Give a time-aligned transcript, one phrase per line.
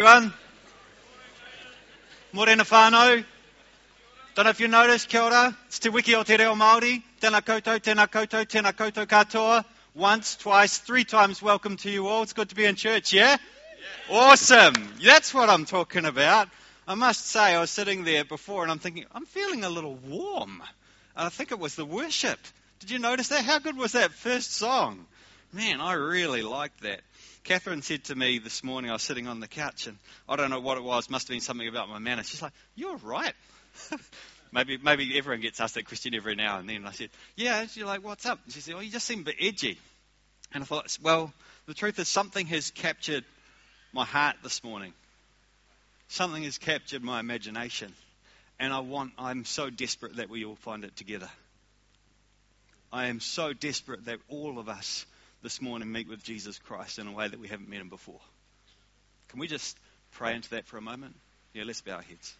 [0.00, 0.32] Everyone?
[2.32, 3.24] Morena whānau.
[4.36, 5.58] Don't know if you noticed, kia ora.
[5.66, 7.02] It's Te Wiki o Te Reo Māori.
[7.20, 9.64] Tēnā koutou, tēnā koutou, tēnā koutou katoa.
[9.96, 12.22] Once, twice, three times welcome to you all.
[12.22, 13.38] It's good to be in church, yeah?
[14.08, 14.16] yeah?
[14.16, 14.74] Awesome.
[15.04, 16.48] That's what I'm talking about.
[16.86, 19.96] I must say, I was sitting there before and I'm thinking, I'm feeling a little
[20.06, 20.62] warm.
[21.16, 22.38] And I think it was the worship.
[22.78, 23.44] Did you notice that?
[23.44, 25.06] How good was that first song?
[25.52, 27.00] Man, I really liked that.
[27.48, 29.96] Catherine said to me this morning, I was sitting on the couch, and
[30.28, 32.22] I don't know what it was, must have been something about my manner.
[32.22, 33.32] She's like, You're right.
[34.52, 36.76] maybe maybe everyone gets asked that question every now and then.
[36.76, 37.60] And I said, Yeah.
[37.60, 38.38] And she's like, What's up?
[38.44, 39.78] And she said, Oh, you just seem a bit edgy.
[40.52, 41.32] And I thought, Well,
[41.64, 43.24] the truth is, something has captured
[43.94, 44.92] my heart this morning.
[46.08, 47.94] Something has captured my imagination.
[48.60, 51.30] And I want, I'm so desperate that we all find it together.
[52.92, 55.06] I am so desperate that all of us
[55.42, 58.20] this morning meet with Jesus Christ in a way that we haven't met him before.
[59.28, 59.78] Can we just
[60.12, 61.14] pray into that for a moment?
[61.54, 62.34] Yeah, let's bow our heads.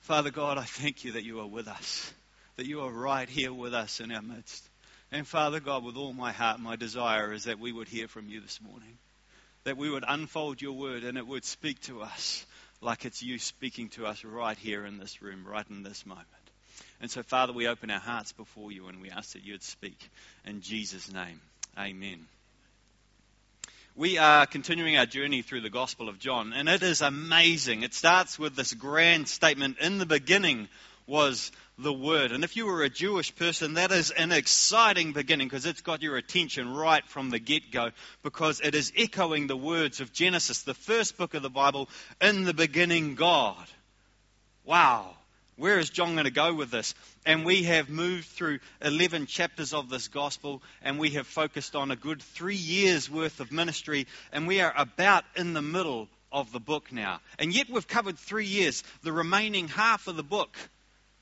[0.00, 2.12] Father God, I thank you that you are with us,
[2.56, 4.68] that you are right here with us in our midst.
[5.12, 8.28] And Father God, with all my heart, my desire is that we would hear from
[8.28, 8.96] you this morning,
[9.64, 12.46] that we would unfold your word and it would speak to us
[12.80, 16.26] like it's you speaking to us right here in this room, right in this moment.
[17.00, 19.62] And so, Father, we open our hearts before you and we ask that you would
[19.62, 20.10] speak.
[20.44, 21.40] In Jesus' name,
[21.78, 22.26] amen.
[23.96, 27.82] We are continuing our journey through the Gospel of John, and it is amazing.
[27.82, 30.68] It starts with this grand statement In the beginning
[31.06, 32.32] was the Word.
[32.32, 36.02] And if you were a Jewish person, that is an exciting beginning because it's got
[36.02, 37.90] your attention right from the get go
[38.22, 41.88] because it is echoing the words of Genesis, the first book of the Bible,
[42.20, 43.66] in the beginning, God.
[44.64, 45.16] Wow.
[45.60, 46.94] Where is John going to go with this?
[47.26, 51.90] And we have moved through 11 chapters of this gospel, and we have focused on
[51.90, 56.50] a good three years worth of ministry, and we are about in the middle of
[56.50, 57.20] the book now.
[57.38, 58.82] And yet we've covered three years.
[59.02, 60.56] The remaining half of the book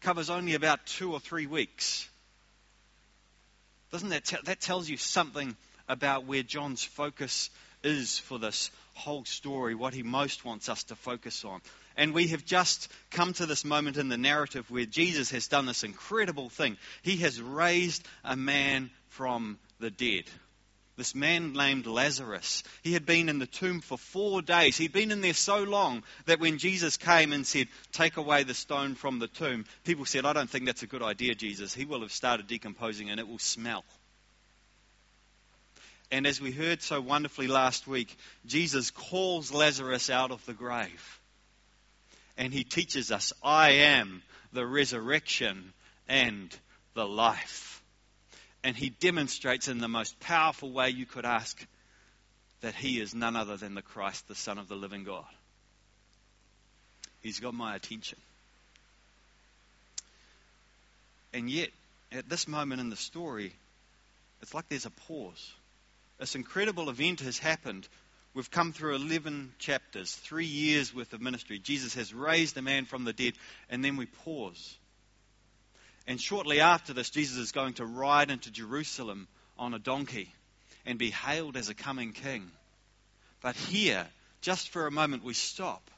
[0.02, 2.08] covers only about two or three weeks.
[3.90, 5.56] Doesn't that, te- that tells you something
[5.88, 7.50] about where John's focus
[7.82, 11.60] is for this whole story, what he most wants us to focus on.
[11.98, 15.66] And we have just come to this moment in the narrative where Jesus has done
[15.66, 16.78] this incredible thing.
[17.02, 20.22] He has raised a man from the dead.
[20.96, 22.62] This man named Lazarus.
[22.82, 24.76] He had been in the tomb for four days.
[24.76, 28.54] He'd been in there so long that when Jesus came and said, Take away the
[28.54, 31.74] stone from the tomb, people said, I don't think that's a good idea, Jesus.
[31.74, 33.84] He will have started decomposing and it will smell.
[36.12, 38.16] And as we heard so wonderfully last week,
[38.46, 41.18] Jesus calls Lazarus out of the grave
[42.38, 44.22] and he teaches us, I am
[44.52, 45.72] the resurrection
[46.08, 46.56] and
[46.94, 47.82] the life.
[48.62, 51.66] And he demonstrates in the most powerful way you could ask
[52.60, 55.26] that he is none other than the Christ, the Son of the living God.
[57.20, 58.18] He's got my attention.
[61.34, 61.70] And yet,
[62.12, 63.52] at this moment in the story,
[64.42, 65.52] it's like there's a pause.
[66.18, 67.88] This incredible event has happened
[68.34, 71.58] We've come through 11 chapters, three years worth of ministry.
[71.58, 73.34] Jesus has raised a man from the dead,
[73.68, 74.76] and then we pause.
[76.06, 79.28] And shortly after this, Jesus is going to ride into Jerusalem
[79.58, 80.32] on a donkey
[80.86, 82.50] and be hailed as a coming king.
[83.42, 84.06] But here,
[84.40, 85.90] just for a moment, we stop.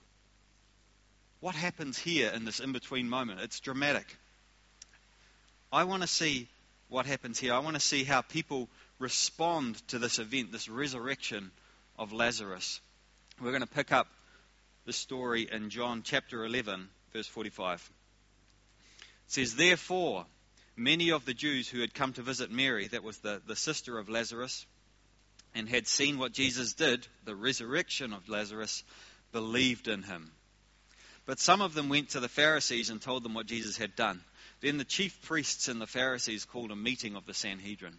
[1.40, 3.40] What happens here in this in between moment?
[3.40, 4.06] It's dramatic.
[5.72, 6.48] I want to see
[6.88, 7.54] what happens here.
[7.54, 11.50] I want to see how people respond to this event, this resurrection
[12.00, 12.80] of Lazarus.
[13.42, 14.08] We're going to pick up
[14.86, 17.90] the story in John chapter 11, verse 45.
[18.98, 20.24] It says, Therefore,
[20.76, 23.98] many of the Jews who had come to visit Mary, that was the, the sister
[23.98, 24.64] of Lazarus,
[25.54, 28.82] and had seen what Jesus did, the resurrection of Lazarus,
[29.30, 30.32] believed in him.
[31.26, 34.22] But some of them went to the Pharisees and told them what Jesus had done.
[34.62, 37.98] Then the chief priests and the Pharisees called a meeting of the Sanhedrin.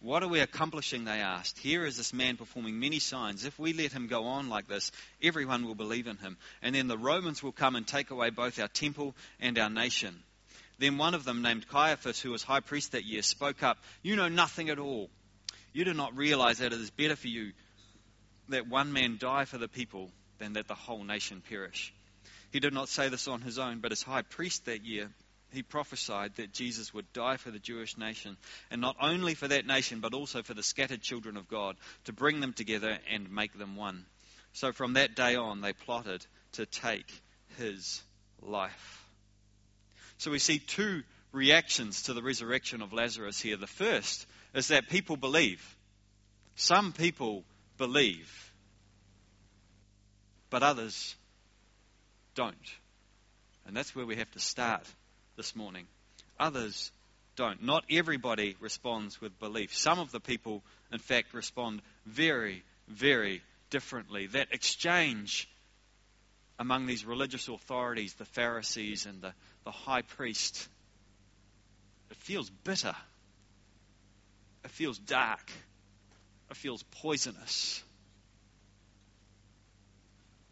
[0.00, 1.04] What are we accomplishing?
[1.04, 1.58] They asked.
[1.58, 3.44] Here is this man performing many signs.
[3.44, 4.90] If we let him go on like this,
[5.22, 6.38] everyone will believe in him.
[6.62, 10.22] And then the Romans will come and take away both our temple and our nation.
[10.78, 14.16] Then one of them, named Caiaphas, who was high priest that year, spoke up You
[14.16, 15.10] know nothing at all.
[15.74, 17.52] You do not realize that it is better for you
[18.48, 21.92] that one man die for the people than that the whole nation perish.
[22.50, 25.10] He did not say this on his own, but as high priest that year,
[25.52, 28.36] he prophesied that Jesus would die for the Jewish nation,
[28.70, 32.12] and not only for that nation, but also for the scattered children of God, to
[32.12, 34.04] bring them together and make them one.
[34.52, 37.10] So from that day on, they plotted to take
[37.58, 38.02] his
[38.42, 39.04] life.
[40.18, 41.02] So we see two
[41.32, 43.56] reactions to the resurrection of Lazarus here.
[43.56, 45.76] The first is that people believe.
[46.56, 47.44] Some people
[47.78, 48.50] believe.
[50.50, 51.14] but others
[52.34, 52.54] don't.
[53.66, 54.82] And that's where we have to start
[55.36, 55.86] this morning.
[56.38, 56.92] Others
[57.36, 57.62] don't.
[57.62, 59.74] Not everybody responds with belief.
[59.74, 60.62] Some of the people,
[60.92, 64.26] in fact, respond very, very differently.
[64.26, 65.48] That exchange
[66.58, 69.32] among these religious authorities, the Pharisees and the,
[69.64, 70.68] the high priest,
[72.10, 72.94] it feels bitter.
[74.64, 75.50] It feels dark.
[76.50, 77.82] It feels poisonous.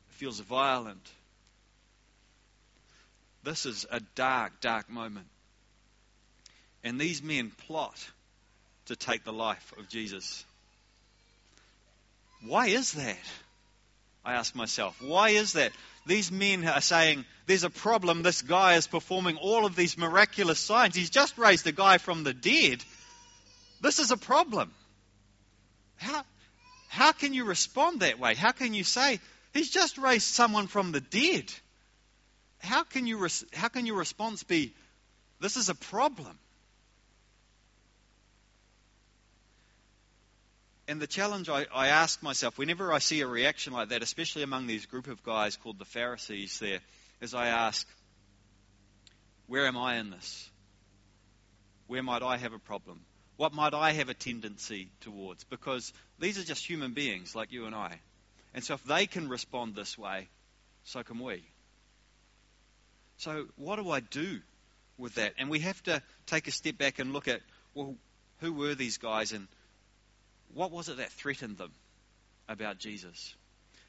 [0.08, 1.06] It feels violent.
[3.48, 5.26] This is a dark, dark moment.
[6.84, 7.96] And these men plot
[8.86, 10.44] to take the life of Jesus.
[12.46, 13.16] Why is that?
[14.22, 15.00] I ask myself.
[15.00, 15.72] Why is that?
[16.04, 18.22] These men are saying, there's a problem.
[18.22, 20.94] This guy is performing all of these miraculous signs.
[20.94, 22.84] He's just raised a guy from the dead.
[23.80, 24.74] This is a problem.
[25.96, 26.22] How,
[26.88, 28.34] how can you respond that way?
[28.34, 29.20] How can you say,
[29.54, 31.50] he's just raised someone from the dead?
[32.60, 34.74] How can, you, how can your response be,
[35.40, 36.38] this is a problem?
[40.88, 44.42] and the challenge I, I, ask myself whenever I see a reaction like that, especially
[44.42, 46.80] among these group of guys called the Pharisees, there,
[47.20, 47.86] is I ask,
[49.46, 50.48] where am I in this?
[51.88, 53.00] Where might I have a problem?
[53.36, 55.44] What might I have a tendency towards?
[55.44, 58.00] Because these are just human beings like you and I.
[58.54, 60.28] And so if they can respond this way,
[60.84, 61.42] so can we.
[63.18, 64.40] So what do I do
[64.96, 65.34] with that?
[65.38, 67.40] And we have to take a step back and look at,
[67.74, 67.96] well,
[68.40, 69.48] who were these guys and
[70.54, 71.72] what was it that threatened them
[72.48, 73.34] about Jesus?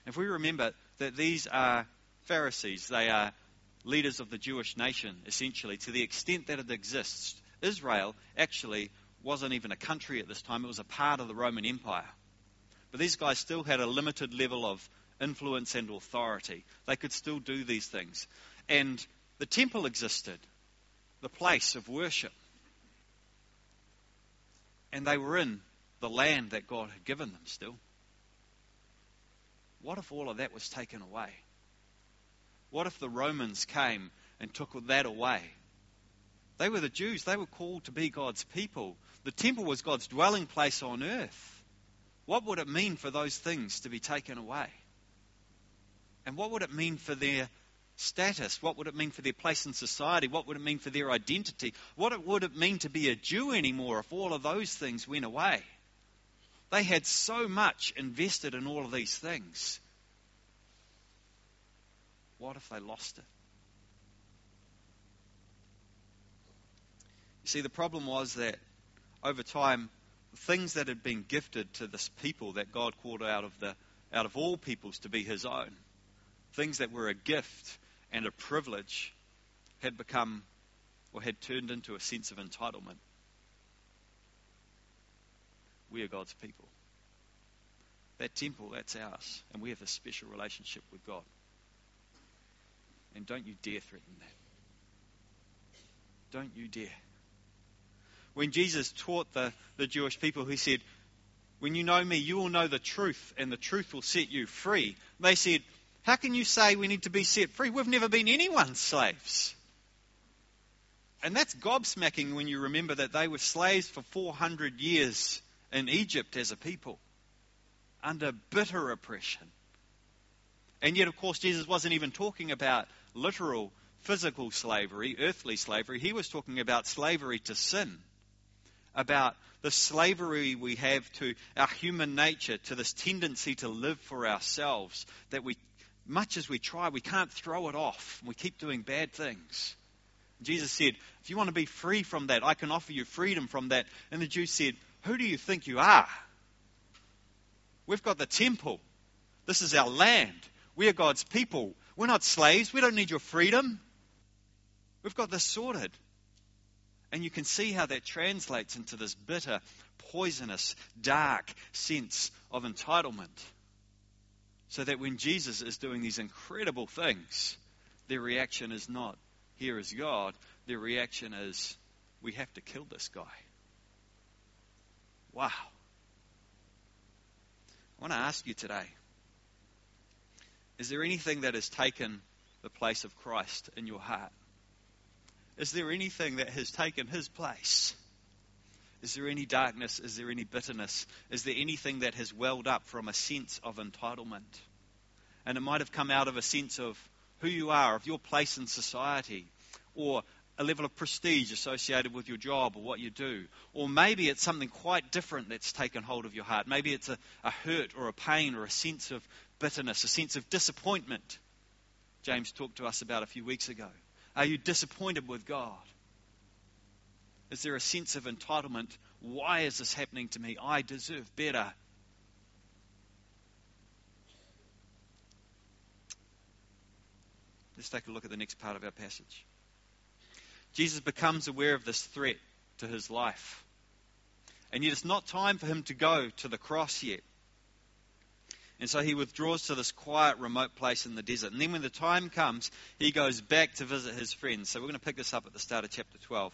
[0.06, 1.86] If we remember that these are
[2.24, 3.32] Pharisees, they are
[3.84, 7.36] leaders of the Jewish nation, essentially, to the extent that it exists.
[7.62, 8.90] Israel actually
[9.24, 12.10] wasn't even a country at this time, it was a part of the Roman Empire.
[12.92, 14.88] But these guys still had a limited level of
[15.22, 16.64] influence and authority.
[16.88, 18.28] They could still do these things.
[18.68, 19.06] And
[19.40, 20.38] the temple existed,
[21.22, 22.34] the place of worship.
[24.92, 25.62] And they were in
[26.02, 27.76] the land that God had given them still.
[29.82, 31.30] What if all of that was taken away?
[32.70, 35.42] What if the Romans came and took that away?
[36.58, 37.24] They were the Jews.
[37.24, 38.98] They were called to be God's people.
[39.24, 41.64] The temple was God's dwelling place on earth.
[42.26, 44.68] What would it mean for those things to be taken away?
[46.26, 47.50] And what would it mean for their
[48.00, 48.62] status?
[48.62, 50.28] What would it mean for their place in society?
[50.28, 51.74] What would it mean for their identity?
[51.96, 55.26] What would it mean to be a Jew anymore if all of those things went
[55.26, 55.62] away?
[56.72, 59.80] They had so much invested in all of these things.
[62.38, 63.26] What if they lost it?
[67.44, 68.58] You see, the problem was that
[69.24, 69.90] over time,
[70.36, 73.76] things that had been gifted to this people that God called out of the
[74.12, 75.70] out of all peoples to be His own,
[76.54, 77.78] things that were a gift
[78.12, 79.14] and a privilege,
[79.80, 80.44] had become
[81.14, 82.98] or had turned into a sense of entitlement.
[85.92, 86.68] We are God's people.
[88.20, 89.44] That temple, that's ours.
[89.54, 91.24] And we have a special relationship with God.
[93.16, 94.28] And don't you dare threaten that.
[96.32, 96.94] Don't you dare.
[98.34, 100.80] When Jesus taught the, the Jewish people, he said,
[101.60, 104.46] When you know me, you will know the truth, and the truth will set you
[104.46, 104.96] free.
[105.20, 105.62] They said,
[106.04, 107.70] How can you say we need to be set free?
[107.70, 109.56] We've never been anyone's slaves.
[111.22, 115.42] And that's gobsmacking when you remember that they were slaves for 400 years
[115.74, 116.98] in Egypt as a people,
[118.04, 119.48] under bitter oppression.
[120.82, 123.72] And yet, of course, Jesus wasn't even talking about literal
[124.02, 126.00] physical slavery, earthly slavery.
[126.00, 127.98] He was talking about slavery to sin,
[128.96, 134.26] about the slavery we have to our human nature, to this tendency to live for
[134.26, 135.58] ourselves, that we,
[136.10, 138.22] much as we try, we can't throw it off.
[138.26, 139.76] We keep doing bad things.
[140.42, 143.48] Jesus said, If you want to be free from that, I can offer you freedom
[143.48, 143.86] from that.
[144.12, 146.08] And the Jews said, who do you think you are?
[147.88, 148.80] We've got the temple.
[149.46, 150.40] This is our land.
[150.76, 151.74] We are God's people.
[151.96, 152.74] We're not slaves.
[152.74, 153.80] We don't need your freedom.
[155.04, 155.92] We've got this sorted.
[157.12, 159.62] And you can see how that translates into this bitter,
[160.12, 163.28] poisonous, dark sense of entitlement.
[164.70, 167.58] So that when Jesus is doing these incredible things,
[168.08, 169.18] their reaction is not,
[169.56, 170.34] here is God.
[170.68, 171.76] Their reaction is,
[172.22, 173.24] we have to kill this guy.
[175.34, 175.50] Wow.
[177.98, 178.86] I want to ask you today
[180.78, 182.22] is there anything that has taken
[182.62, 184.32] the place of Christ in your heart?
[185.58, 187.94] Is there anything that has taken his place?
[189.02, 190.00] Is there any darkness?
[190.00, 191.08] Is there any bitterness?
[191.30, 194.60] Is there anything that has welled up from a sense of entitlement?
[195.46, 196.98] And it might have come out of a sense of
[197.40, 199.46] who you are, of your place in society,
[199.96, 200.24] or
[200.58, 203.46] a level of prestige associated with your job or what you do.
[203.74, 206.68] Or maybe it's something quite different that's taken hold of your heart.
[206.68, 209.26] Maybe it's a, a hurt or a pain or a sense of
[209.60, 211.40] bitterness, a sense of disappointment.
[212.24, 213.88] James talked to us about a few weeks ago.
[214.36, 215.78] Are you disappointed with God?
[217.52, 218.96] Is there a sense of entitlement?
[219.22, 220.58] Why is this happening to me?
[220.62, 221.74] I deserve better.
[227.76, 229.46] Let's take a look at the next part of our passage.
[230.74, 232.36] Jesus becomes aware of this threat
[232.80, 233.64] to his life.
[234.72, 237.22] And yet it's not time for him to go to the cross yet.
[238.80, 241.52] And so he withdraws to this quiet, remote place in the desert.
[241.52, 244.70] And then when the time comes, he goes back to visit his friends.
[244.70, 246.54] So we're going to pick this up at the start of chapter 12.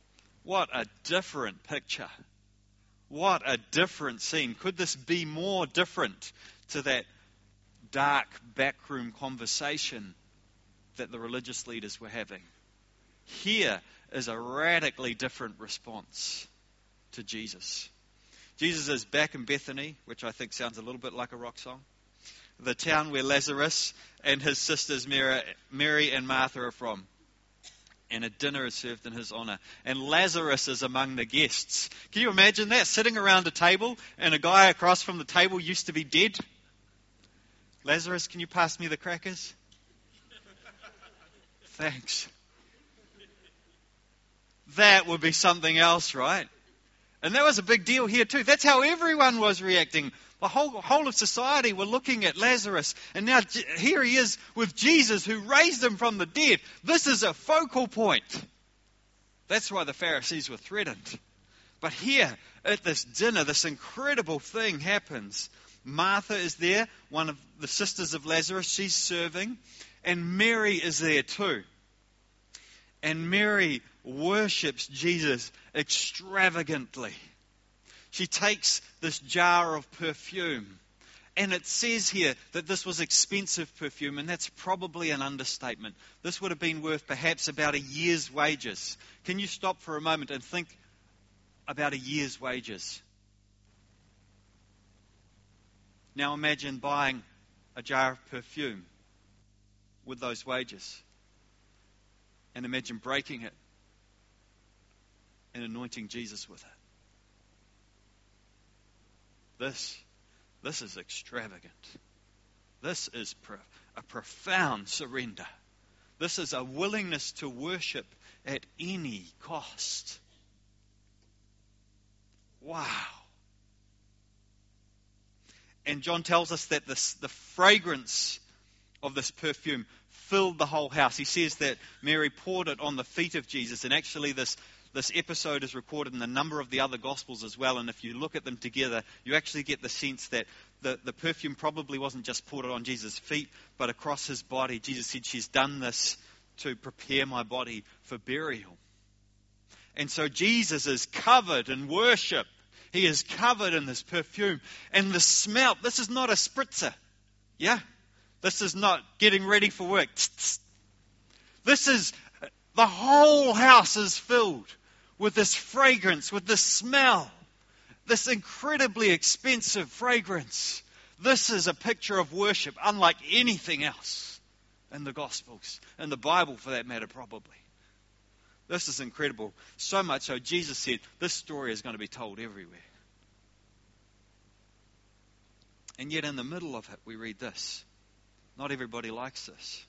[0.43, 2.09] What a different picture.
[3.09, 4.55] What a different scene.
[4.55, 6.31] Could this be more different
[6.69, 7.05] to that
[7.91, 10.15] dark backroom conversation
[10.95, 12.41] that the religious leaders were having?
[13.25, 13.81] Here
[14.11, 16.47] is a radically different response
[17.13, 17.89] to Jesus.
[18.57, 21.57] Jesus is back in Bethany, which I think sounds a little bit like a rock
[21.59, 21.81] song.
[22.59, 23.93] The town where Lazarus
[24.23, 27.07] and his sisters Mary and Martha are from.
[28.11, 29.57] And a dinner is served in his honor.
[29.85, 31.89] And Lazarus is among the guests.
[32.11, 32.85] Can you imagine that?
[32.85, 36.37] Sitting around a table, and a guy across from the table used to be dead.
[37.83, 39.53] Lazarus, can you pass me the crackers?
[41.65, 42.27] Thanks.
[44.75, 46.47] That would be something else, right?
[47.23, 48.43] And that was a big deal here too.
[48.43, 50.11] That's how everyone was reacting.
[50.39, 52.95] The whole, whole of society were looking at Lazarus.
[53.13, 53.41] And now
[53.77, 56.59] here he is with Jesus who raised him from the dead.
[56.83, 58.23] This is a focal point.
[59.47, 61.19] That's why the Pharisees were threatened.
[61.79, 62.35] But here
[62.65, 65.49] at this dinner, this incredible thing happens.
[65.83, 68.67] Martha is there, one of the sisters of Lazarus.
[68.67, 69.57] She's serving.
[70.03, 71.63] And Mary is there too.
[73.03, 77.13] And Mary worships Jesus extravagantly.
[78.11, 80.79] She takes this jar of perfume.
[81.37, 85.95] And it says here that this was expensive perfume, and that's probably an understatement.
[86.23, 88.97] This would have been worth perhaps about a year's wages.
[89.23, 90.67] Can you stop for a moment and think
[91.69, 93.01] about a year's wages?
[96.15, 97.23] Now imagine buying
[97.77, 98.85] a jar of perfume
[100.05, 101.01] with those wages.
[102.53, 103.53] And imagine breaking it
[105.53, 106.69] and anointing Jesus with it.
[109.59, 109.97] This,
[110.63, 111.71] this is extravagant.
[112.81, 113.57] This is pro-
[113.95, 115.45] a profound surrender.
[116.19, 118.05] This is a willingness to worship
[118.45, 120.19] at any cost.
[122.61, 122.85] Wow.
[125.85, 128.39] And John tells us that this, the fragrance
[129.03, 131.17] of this perfume filled the whole house.
[131.17, 134.57] He says that Mary poured it on the feet of Jesus, and actually, this
[134.93, 138.03] this episode is recorded in a number of the other Gospels as well, and if
[138.03, 140.45] you look at them together, you actually get the sense that
[140.81, 144.79] the, the perfume probably wasn't just poured on Jesus' feet, but across his body.
[144.79, 146.17] Jesus said, She's done this
[146.57, 148.77] to prepare my body for burial.
[149.95, 152.45] And so Jesus is covered in worship.
[152.91, 154.61] He is covered in this perfume.
[154.91, 156.93] And the smell, this is not a spritzer.
[157.57, 157.79] Yeah?
[158.41, 160.09] This is not getting ready for work.
[161.63, 162.13] This is,
[162.75, 164.75] the whole house is filled
[165.21, 167.31] with this fragrance, with this smell,
[168.07, 170.81] this incredibly expensive fragrance.
[171.19, 174.39] This is a picture of worship unlike anything else
[174.91, 177.55] in the Gospels, in the Bible for that matter, probably.
[178.67, 179.53] This is incredible.
[179.77, 182.79] So much so, Jesus said, this story is going to be told everywhere.
[185.99, 187.85] And yet, in the middle of it, we read this.
[188.57, 189.85] Not everybody likes this.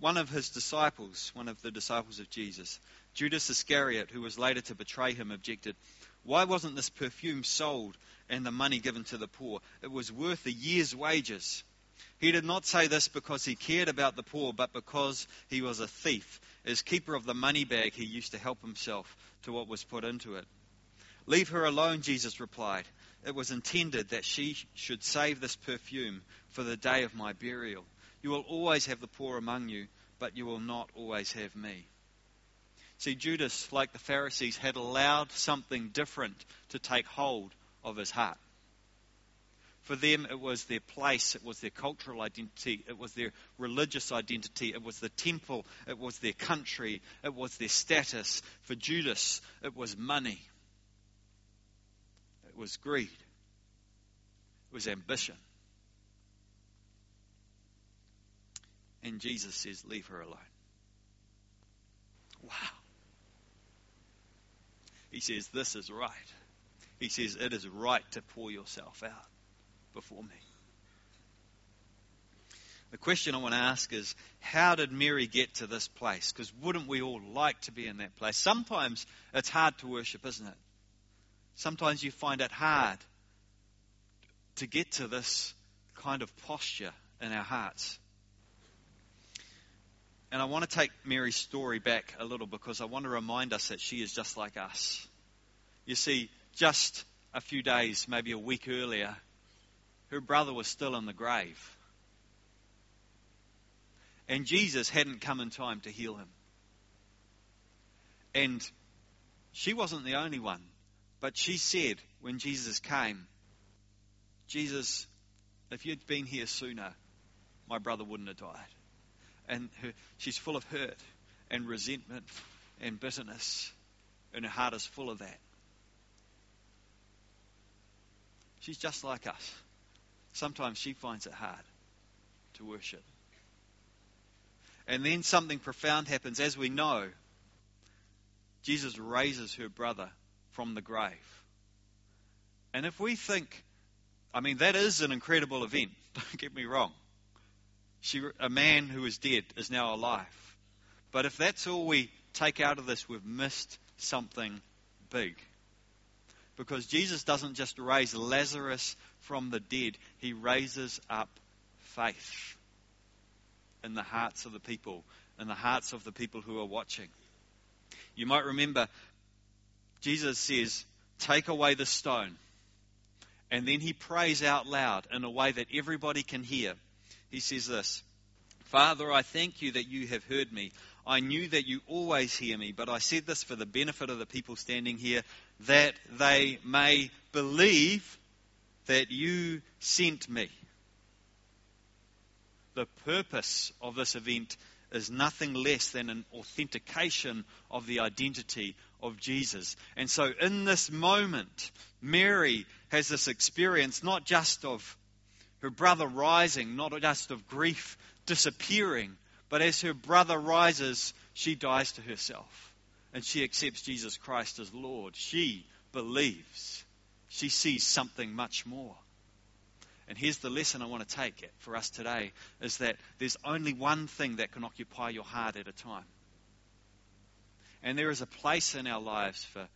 [0.00, 2.80] One of his disciples, one of the disciples of Jesus,
[3.14, 5.76] Judas Iscariot, who was later to betray him, objected,
[6.22, 7.96] Why wasn't this perfume sold
[8.28, 9.60] and the money given to the poor?
[9.82, 11.64] It was worth a year's wages.
[12.18, 15.80] He did not say this because he cared about the poor, but because he was
[15.80, 16.40] a thief.
[16.64, 20.04] As keeper of the money bag, he used to help himself to what was put
[20.04, 20.44] into it.
[21.26, 22.86] Leave her alone, Jesus replied.
[23.26, 27.84] It was intended that she should save this perfume for the day of my burial.
[28.22, 29.86] You will always have the poor among you,
[30.18, 31.86] but you will not always have me.
[32.98, 37.52] See, Judas, like the Pharisees, had allowed something different to take hold
[37.84, 38.38] of his heart.
[39.82, 44.12] For them, it was their place, it was their cultural identity, it was their religious
[44.12, 48.42] identity, it was the temple, it was their country, it was their status.
[48.62, 50.42] For Judas, it was money,
[52.48, 53.08] it was greed,
[54.70, 55.36] it was ambition.
[59.04, 60.36] And Jesus says, Leave her alone.
[62.42, 62.77] Wow.
[65.10, 66.10] He says, This is right.
[66.98, 69.26] He says, It is right to pour yourself out
[69.94, 70.28] before me.
[72.90, 76.32] The question I want to ask is how did Mary get to this place?
[76.32, 78.36] Because wouldn't we all like to be in that place?
[78.38, 80.54] Sometimes it's hard to worship, isn't it?
[81.54, 82.98] Sometimes you find it hard
[84.56, 85.52] to get to this
[85.96, 87.98] kind of posture in our hearts.
[90.30, 93.52] And I want to take Mary's story back a little because I want to remind
[93.52, 95.06] us that she is just like us.
[95.86, 99.16] You see, just a few days, maybe a week earlier,
[100.10, 101.58] her brother was still in the grave.
[104.28, 106.28] And Jesus hadn't come in time to heal him.
[108.34, 108.70] And
[109.52, 110.62] she wasn't the only one.
[111.20, 113.26] But she said when Jesus came,
[114.46, 115.06] Jesus,
[115.70, 116.92] if you'd been here sooner,
[117.68, 118.74] my brother wouldn't have died.
[119.48, 120.96] And her, she's full of hurt
[121.50, 122.24] and resentment
[122.80, 123.72] and bitterness,
[124.34, 125.38] and her heart is full of that.
[128.60, 129.54] She's just like us.
[130.32, 131.64] Sometimes she finds it hard
[132.54, 133.02] to worship.
[134.86, 136.40] And then something profound happens.
[136.40, 137.08] As we know,
[138.62, 140.10] Jesus raises her brother
[140.52, 141.12] from the grave.
[142.74, 143.64] And if we think,
[144.32, 146.92] I mean, that is an incredible event, don't get me wrong.
[148.00, 150.26] She, a man who is dead is now alive.
[151.10, 154.60] But if that's all we take out of this, we've missed something
[155.10, 155.34] big.
[156.56, 161.28] Because Jesus doesn't just raise Lazarus from the dead, he raises up
[161.78, 162.56] faith
[163.84, 165.04] in the hearts of the people,
[165.40, 167.08] in the hearts of the people who are watching.
[168.14, 168.88] You might remember
[170.00, 170.84] Jesus says,
[171.18, 172.36] Take away the stone.
[173.50, 176.74] And then he prays out loud in a way that everybody can hear.
[177.30, 178.02] He says this
[178.64, 180.72] Father, I thank you that you have heard me.
[181.06, 184.18] I knew that you always hear me, but I said this for the benefit of
[184.18, 185.22] the people standing here,
[185.60, 188.18] that they may believe
[188.86, 190.50] that you sent me.
[192.74, 194.58] The purpose of this event
[194.92, 199.76] is nothing less than an authentication of the identity of Jesus.
[199.96, 201.70] And so, in this moment,
[202.02, 204.96] Mary has this experience not just of
[205.60, 209.16] her brother rising, not just of grief disappearing,
[209.48, 212.74] but as her brother rises, she dies to herself
[213.12, 215.16] and she accepts Jesus Christ as Lord.
[215.16, 216.84] She believes.
[217.28, 218.94] She sees something much more.
[220.08, 223.72] And here's the lesson I want to take for us today is that there's only
[223.74, 226.04] one thing that can occupy your heart at a time.
[227.82, 229.68] And there is a place in our lives for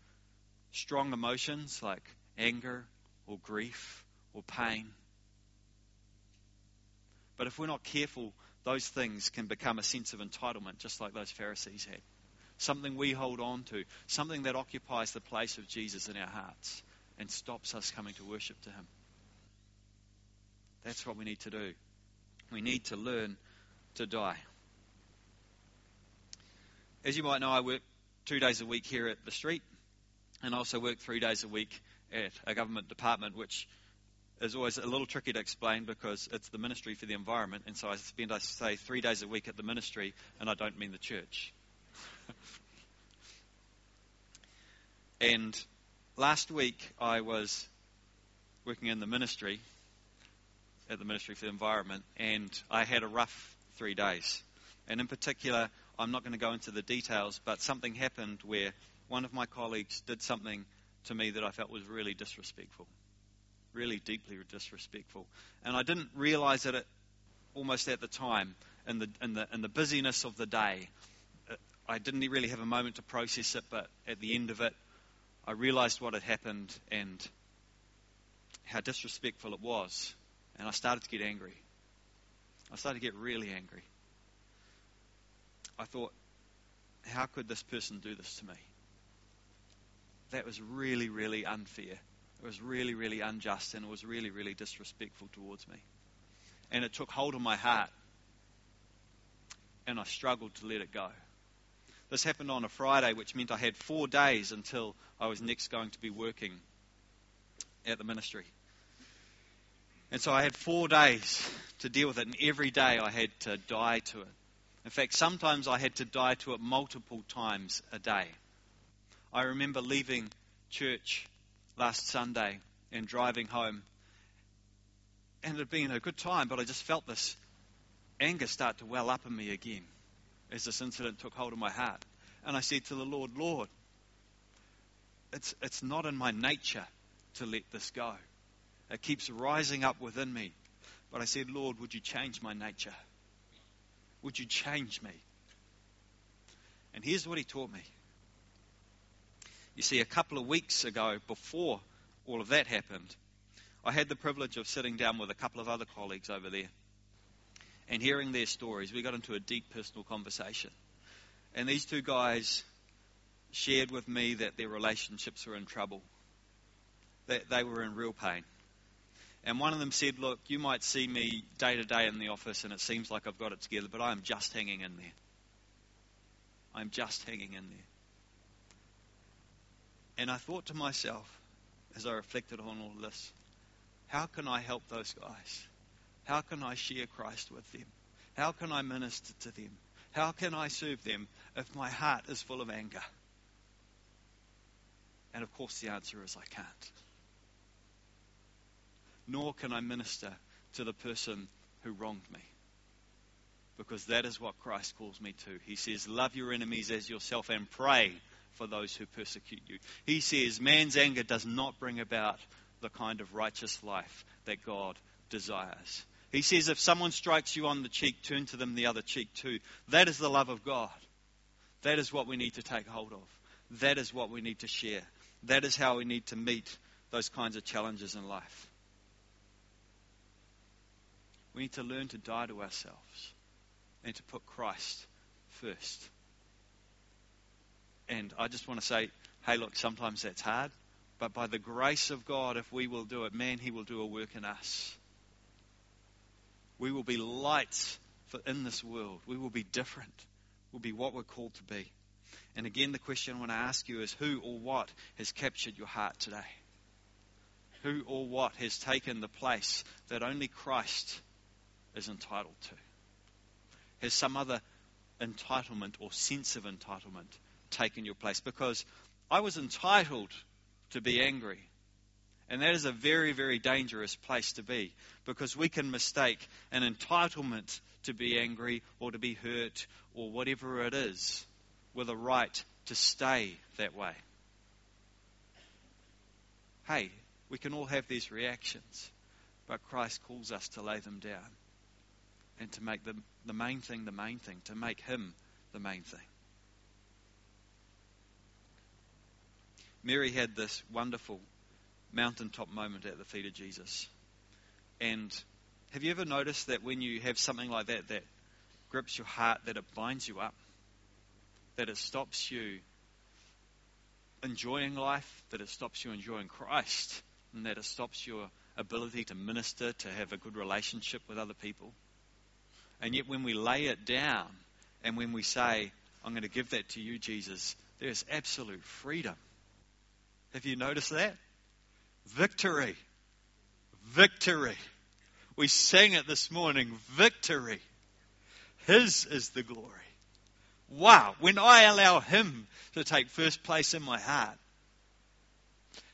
[0.73, 2.03] strong emotions like
[2.39, 2.85] anger
[3.27, 4.89] or grief or pain.
[7.43, 11.13] But if we're not careful, those things can become a sense of entitlement, just like
[11.13, 12.01] those Pharisees had.
[12.57, 16.85] Something we hold on to, something that occupies the place of Jesus in our hearts
[17.19, 18.87] and stops us coming to worship to Him.
[20.85, 21.73] That's what we need to do.
[22.53, 23.37] We need to learn
[23.97, 24.37] to die.
[27.05, 27.81] As you might know, I work
[28.25, 29.63] two days a week here at the street,
[30.45, 33.67] and I also work three days a week at a government department, which
[34.43, 37.77] is always a little tricky to explain because it's the ministry for the environment, and
[37.77, 40.79] so I spend, I say, three days a week at the ministry, and I don't
[40.79, 41.53] mean the church.
[45.21, 45.59] and
[46.17, 47.69] last week I was
[48.65, 49.61] working in the ministry,
[50.91, 54.43] at the Ministry for the Environment, and I had a rough three days.
[54.89, 58.73] And in particular, I'm not going to go into the details, but something happened where
[59.09, 60.65] one of my colleagues did something
[61.05, 62.87] to me that I felt was really disrespectful
[63.75, 65.27] really deeply disrespectful.
[65.65, 66.87] And I didn't realize it
[67.55, 68.55] almost at the time,
[68.89, 70.89] in the, in the, in the busyness of the day.
[71.51, 71.55] Uh,
[71.89, 74.75] I didn't really have a moment to process it, but at the end of it,
[75.47, 77.27] I realized what had happened and
[78.65, 80.15] how disrespectful it was.
[80.59, 81.55] And I started to get angry.
[82.73, 83.83] I started to get really angry.
[85.79, 86.13] I thought,
[87.07, 88.55] how could this person do this to me?
[90.31, 91.99] That was really, really unfair.
[92.43, 95.77] Was really, really unjust and it was really, really disrespectful towards me.
[96.73, 97.89] And it took hold of my heart
[99.87, 101.09] and I struggled to let it go.
[102.11, 105.69] This happened on a Friday, which meant I had four days until I was next
[105.69, 106.53] going to be working
[107.87, 108.45] at the ministry.
[110.11, 113.31] And so I had four days to deal with it, and every day I had
[113.41, 114.29] to die to it.
[114.85, 118.27] In fact, sometimes I had to die to it multiple times a day.
[119.33, 120.29] I remember leaving
[120.71, 121.27] church
[121.77, 122.59] last Sunday
[122.93, 123.83] and driving home,
[125.43, 127.37] and it had been a good time, but I just felt this
[128.21, 129.85] anger start to well up in me again
[130.53, 132.05] as this incident took hold of my heart.
[132.47, 133.69] And I said to the Lord, Lord,
[135.33, 136.85] it's, it's not in my nature
[137.35, 138.13] to let this go.
[138.91, 140.53] It keeps rising up within me.
[141.11, 142.95] But I said, Lord, would you change my nature?
[144.23, 145.11] Would you change me?
[146.95, 147.83] And here's what he taught me.
[149.75, 151.81] You see, a couple of weeks ago, before
[152.27, 153.17] all of that happened,
[153.85, 156.69] I had the privilege of sitting down with a couple of other colleagues over there
[157.89, 158.93] and hearing their stories.
[158.93, 160.71] We got into a deep personal conversation.
[161.55, 162.65] And these two guys
[163.51, 166.03] shared with me that their relationships were in trouble,
[167.27, 168.45] that they were in real pain.
[169.45, 172.29] And one of them said, Look, you might see me day to day in the
[172.29, 174.97] office and it seems like I've got it together, but I am just hanging in
[174.97, 175.13] there.
[176.75, 177.85] I'm just hanging in there.
[180.19, 181.41] And I thought to myself,
[181.97, 183.33] as I reflected on all this,
[184.09, 185.67] how can I help those guys?
[186.25, 187.87] How can I share Christ with them?
[188.35, 189.71] How can I minister to them?
[190.13, 193.03] How can I serve them if my heart is full of anger?
[195.35, 196.93] And of course, the answer is I can't.
[199.27, 200.33] Nor can I minister
[200.75, 201.49] to the person
[201.83, 202.41] who wronged me.
[203.79, 205.59] Because that is what Christ calls me to.
[205.65, 208.13] He says, Love your enemies as yourself and pray
[208.55, 209.79] for those who persecute you.
[210.07, 212.39] He says, Man's anger does not bring about
[212.81, 214.99] the kind of righteous life that God
[215.31, 216.05] desires.
[216.31, 219.33] He says, If someone strikes you on the cheek, turn to them the other cheek
[219.35, 219.59] too.
[219.89, 220.91] That is the love of God.
[221.83, 223.23] That is what we need to take hold of.
[223.81, 225.03] That is what we need to share.
[225.45, 226.77] That is how we need to meet
[227.11, 228.69] those kinds of challenges in life.
[231.55, 233.35] We need to learn to die to ourselves
[234.05, 235.07] and to put Christ
[235.49, 236.09] first.
[238.09, 239.11] And I just want to say,
[239.47, 240.71] hey, look, sometimes that's hard,
[241.19, 244.01] but by the grace of God, if we will do it, man, He will do
[244.01, 244.97] a work in us.
[246.79, 249.21] We will be lights for, in this world.
[249.27, 250.13] We will be different.
[250.73, 251.91] We'll be what we're called to be.
[252.57, 255.79] And again, the question I want to ask you is who or what has captured
[255.79, 256.39] your heart today?
[257.83, 261.21] Who or what has taken the place that only Christ
[261.95, 262.75] is entitled to?
[264.03, 264.61] Has some other
[265.21, 267.39] entitlement or sense of entitlement
[267.73, 268.41] taken your place?
[268.41, 268.85] Because
[269.31, 270.31] I was entitled
[270.91, 271.59] to be angry.
[272.49, 274.93] And that is a very, very dangerous place to be
[275.25, 280.83] because we can mistake an entitlement to be angry or to be hurt or whatever
[280.85, 281.47] it is
[281.95, 284.13] with a right to stay that way.
[286.87, 287.11] Hey,
[287.49, 289.11] we can all have these reactions,
[289.67, 291.57] but Christ calls us to lay them down
[292.61, 293.15] and to make the,
[293.47, 295.35] the main thing the main thing, to make Him
[295.73, 296.21] the main thing.
[300.05, 301.41] Mary had this wonderful
[302.13, 304.09] mountaintop moment at the feet of Jesus.
[305.01, 305.33] And
[305.91, 308.23] have you ever noticed that when you have something like that that
[308.91, 310.55] grips your heart, that it binds you up?
[311.77, 312.81] That it stops you
[314.43, 317.23] enjoying life, that it stops you enjoying Christ,
[317.55, 321.55] and that it stops your ability to minister, to have a good relationship with other
[321.55, 321.93] people.
[323.01, 324.47] And yet, when we lay it down
[325.05, 325.93] and when we say,
[326.25, 329.35] I'm going to give that to you, Jesus, there's absolute freedom.
[330.55, 331.35] Have you noticed that?
[332.27, 332.97] Victory.
[334.05, 334.77] Victory.
[335.57, 336.93] We sang it this morning.
[337.11, 337.81] Victory.
[338.87, 339.89] His is the glory.
[340.91, 341.35] Wow.
[341.41, 344.59] When I allow Him to take first place in my heart,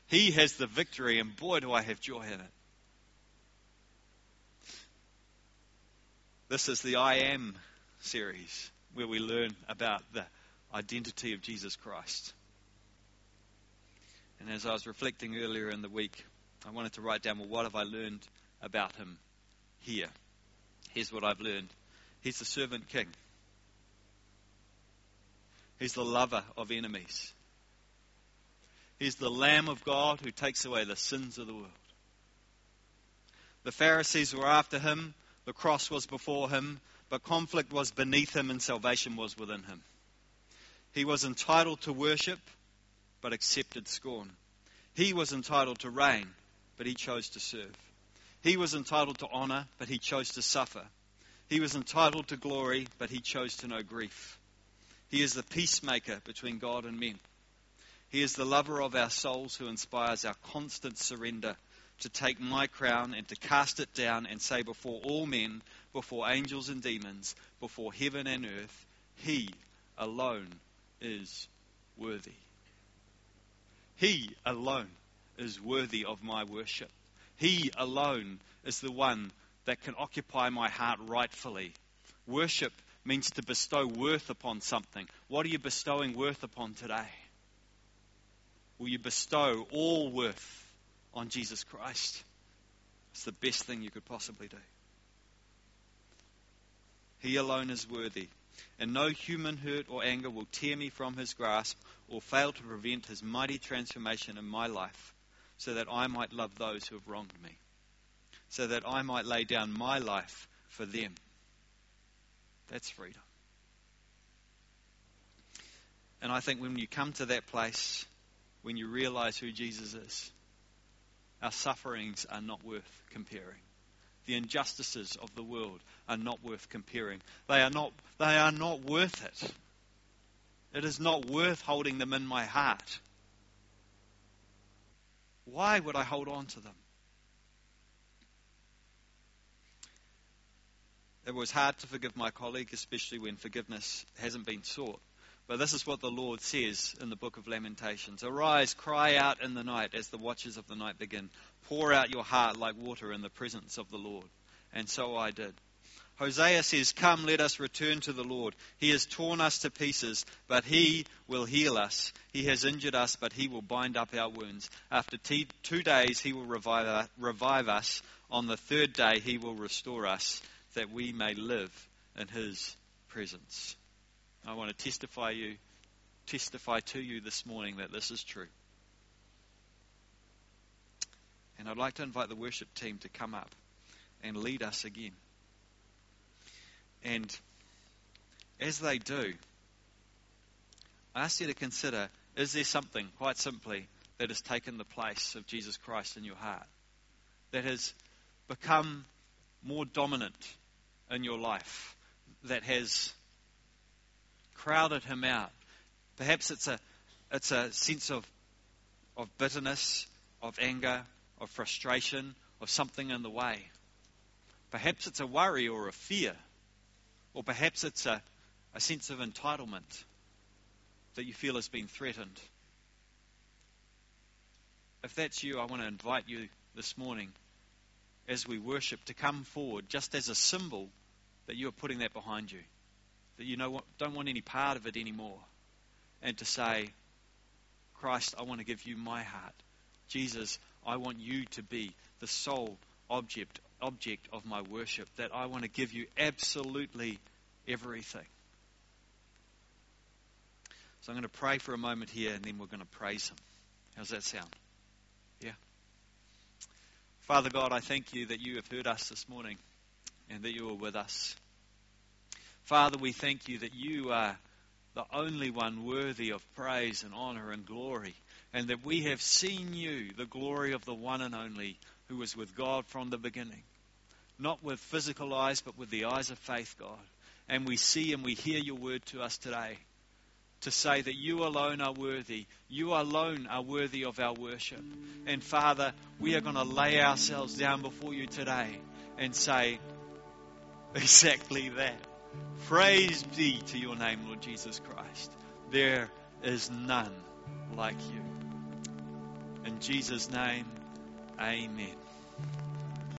[0.07, 2.51] He has the victory, and boy, do I have joy in it.
[6.47, 7.55] This is the I Am
[7.99, 10.25] series where we learn about the
[10.73, 12.33] identity of Jesus Christ.
[14.39, 16.25] And as I was reflecting earlier in the week,
[16.65, 18.21] I wanted to write down, well, what have I learned
[18.61, 19.17] about him
[19.79, 20.09] here?
[20.91, 21.69] Here's what I've learned
[22.21, 23.07] He's the servant king,
[25.79, 27.33] He's the lover of enemies,
[28.97, 31.67] He's the Lamb of God who takes away the sins of the world.
[33.63, 35.13] The Pharisees were after him,
[35.45, 39.81] the cross was before him, but conflict was beneath him and salvation was within him.
[40.93, 42.39] He was entitled to worship
[43.21, 44.31] but accepted scorn.
[44.93, 46.27] He was entitled to reign,
[46.77, 47.75] but he chose to serve.
[48.41, 50.85] He was entitled to honor, but he chose to suffer.
[51.49, 54.37] He was entitled to glory, but he chose to know grief.
[55.09, 57.19] He is the peacemaker between God and men.
[58.09, 61.55] He is the lover of our souls who inspires our constant surrender
[61.99, 65.61] to take my crown and to cast it down and say before all men,
[65.93, 68.85] before angels and demons, before heaven and earth,
[69.17, 69.49] He
[69.97, 70.47] alone
[71.01, 71.47] is
[71.97, 72.31] worthy.
[73.99, 74.87] He alone
[75.37, 76.89] is worthy of my worship.
[77.35, 79.31] He alone is the one
[79.65, 81.73] that can occupy my heart rightfully.
[82.25, 82.71] Worship
[83.03, 85.05] means to bestow worth upon something.
[85.27, 87.09] What are you bestowing worth upon today?
[88.77, 90.65] Will you bestow all worth
[91.13, 92.23] on Jesus Christ?
[93.11, 94.57] It's the best thing you could possibly do.
[97.19, 98.29] He alone is worthy,
[98.79, 101.77] and no human hurt or anger will tear me from his grasp
[102.09, 105.13] or fail to prevent his mighty transformation in my life,
[105.57, 107.57] so that I might love those who have wronged me,
[108.49, 111.13] so that I might lay down my life for them.
[112.67, 113.21] That's freedom.
[116.21, 118.05] And I think when you come to that place,
[118.61, 120.31] when you realize who Jesus is,
[121.41, 123.61] our sufferings are not worth comparing.
[124.25, 127.21] The injustices of the world are not worth comparing.
[127.47, 129.51] They are not, they are not worth it.
[130.73, 132.99] It is not worth holding them in my heart.
[135.45, 136.75] Why would I hold on to them?
[141.25, 144.99] It was hard to forgive my colleague, especially when forgiveness hasn't been sought.
[145.47, 149.41] But this is what the Lord says in the book of Lamentations Arise, cry out
[149.41, 151.29] in the night as the watches of the night begin.
[151.67, 154.25] Pour out your heart like water in the presence of the Lord.
[154.73, 155.53] And so I did.
[156.19, 158.53] Hosea says, Come, let us return to the Lord.
[158.77, 162.11] He has torn us to pieces, but He will heal us.
[162.33, 164.69] He has injured us, but He will bind up our wounds.
[164.91, 168.01] After two days, He will revive, revive us.
[168.29, 170.41] On the third day, He will restore us,
[170.73, 171.71] that we may live
[172.19, 172.75] in His
[173.07, 173.77] presence.
[174.45, 175.55] I want to testify you,
[176.27, 178.47] testify to you this morning that this is true.
[181.57, 183.49] And I'd like to invite the worship team to come up
[184.21, 185.11] and lead us again.
[187.03, 187.35] And
[188.59, 189.33] as they do,
[191.15, 195.35] I ask you to consider is there something, quite simply, that has taken the place
[195.35, 196.65] of Jesus Christ in your heart?
[197.51, 197.93] That has
[198.47, 199.05] become
[199.63, 200.35] more dominant
[201.11, 201.95] in your life?
[202.45, 203.11] That has
[204.55, 205.51] crowded him out.
[206.17, 206.79] Perhaps it's a,
[207.31, 208.25] it's a sense of,
[209.17, 210.05] of bitterness,
[210.41, 211.01] of anger,
[211.41, 213.65] of frustration, of something in the way.
[214.71, 216.35] Perhaps it's a worry or a fear.
[217.39, 218.21] Or perhaps it's a,
[218.75, 220.03] a sense of entitlement
[221.15, 222.37] that you feel has been threatened.
[225.05, 227.29] If that's you, I want to invite you this morning
[228.27, 230.89] as we worship to come forward just as a symbol
[231.47, 232.59] that you are putting that behind you
[233.37, 235.39] that you know, don't want any part of it anymore,
[236.21, 236.89] and to say,
[238.01, 239.53] Christ, I want to give you my heart.
[240.09, 242.77] Jesus, I want you to be the sole
[243.09, 247.19] object object of my worship, that I want to give you absolutely
[247.67, 248.25] everything.
[251.01, 253.29] So I'm going to pray for a moment here and then we're going to praise
[253.29, 253.37] Him.
[253.95, 254.49] How's that sound?
[255.41, 255.51] Yeah.
[257.21, 259.57] Father God, I thank you that you have heard us this morning
[260.29, 261.35] and that you are with us.
[262.63, 264.37] Father, we thank you that you are
[264.93, 268.15] the only one worthy of praise and honor and glory,
[268.53, 272.35] and that we have seen you, the glory of the one and only who was
[272.35, 273.63] with God from the beginning.
[274.39, 276.97] Not with physical eyes, but with the eyes of faith, God.
[277.47, 279.77] And we see and we hear your word to us today
[280.61, 282.45] to say that you alone are worthy.
[282.67, 284.83] You alone are worthy of our worship.
[285.25, 288.77] And Father, we are going to lay ourselves down before you today
[289.17, 289.79] and say
[290.95, 291.97] exactly that.
[292.65, 295.31] Praise be to your name, Lord Jesus Christ.
[295.71, 296.09] There
[296.43, 297.13] is none
[297.75, 298.21] like you.
[299.65, 300.65] In Jesus' name,
[301.39, 301.95] amen.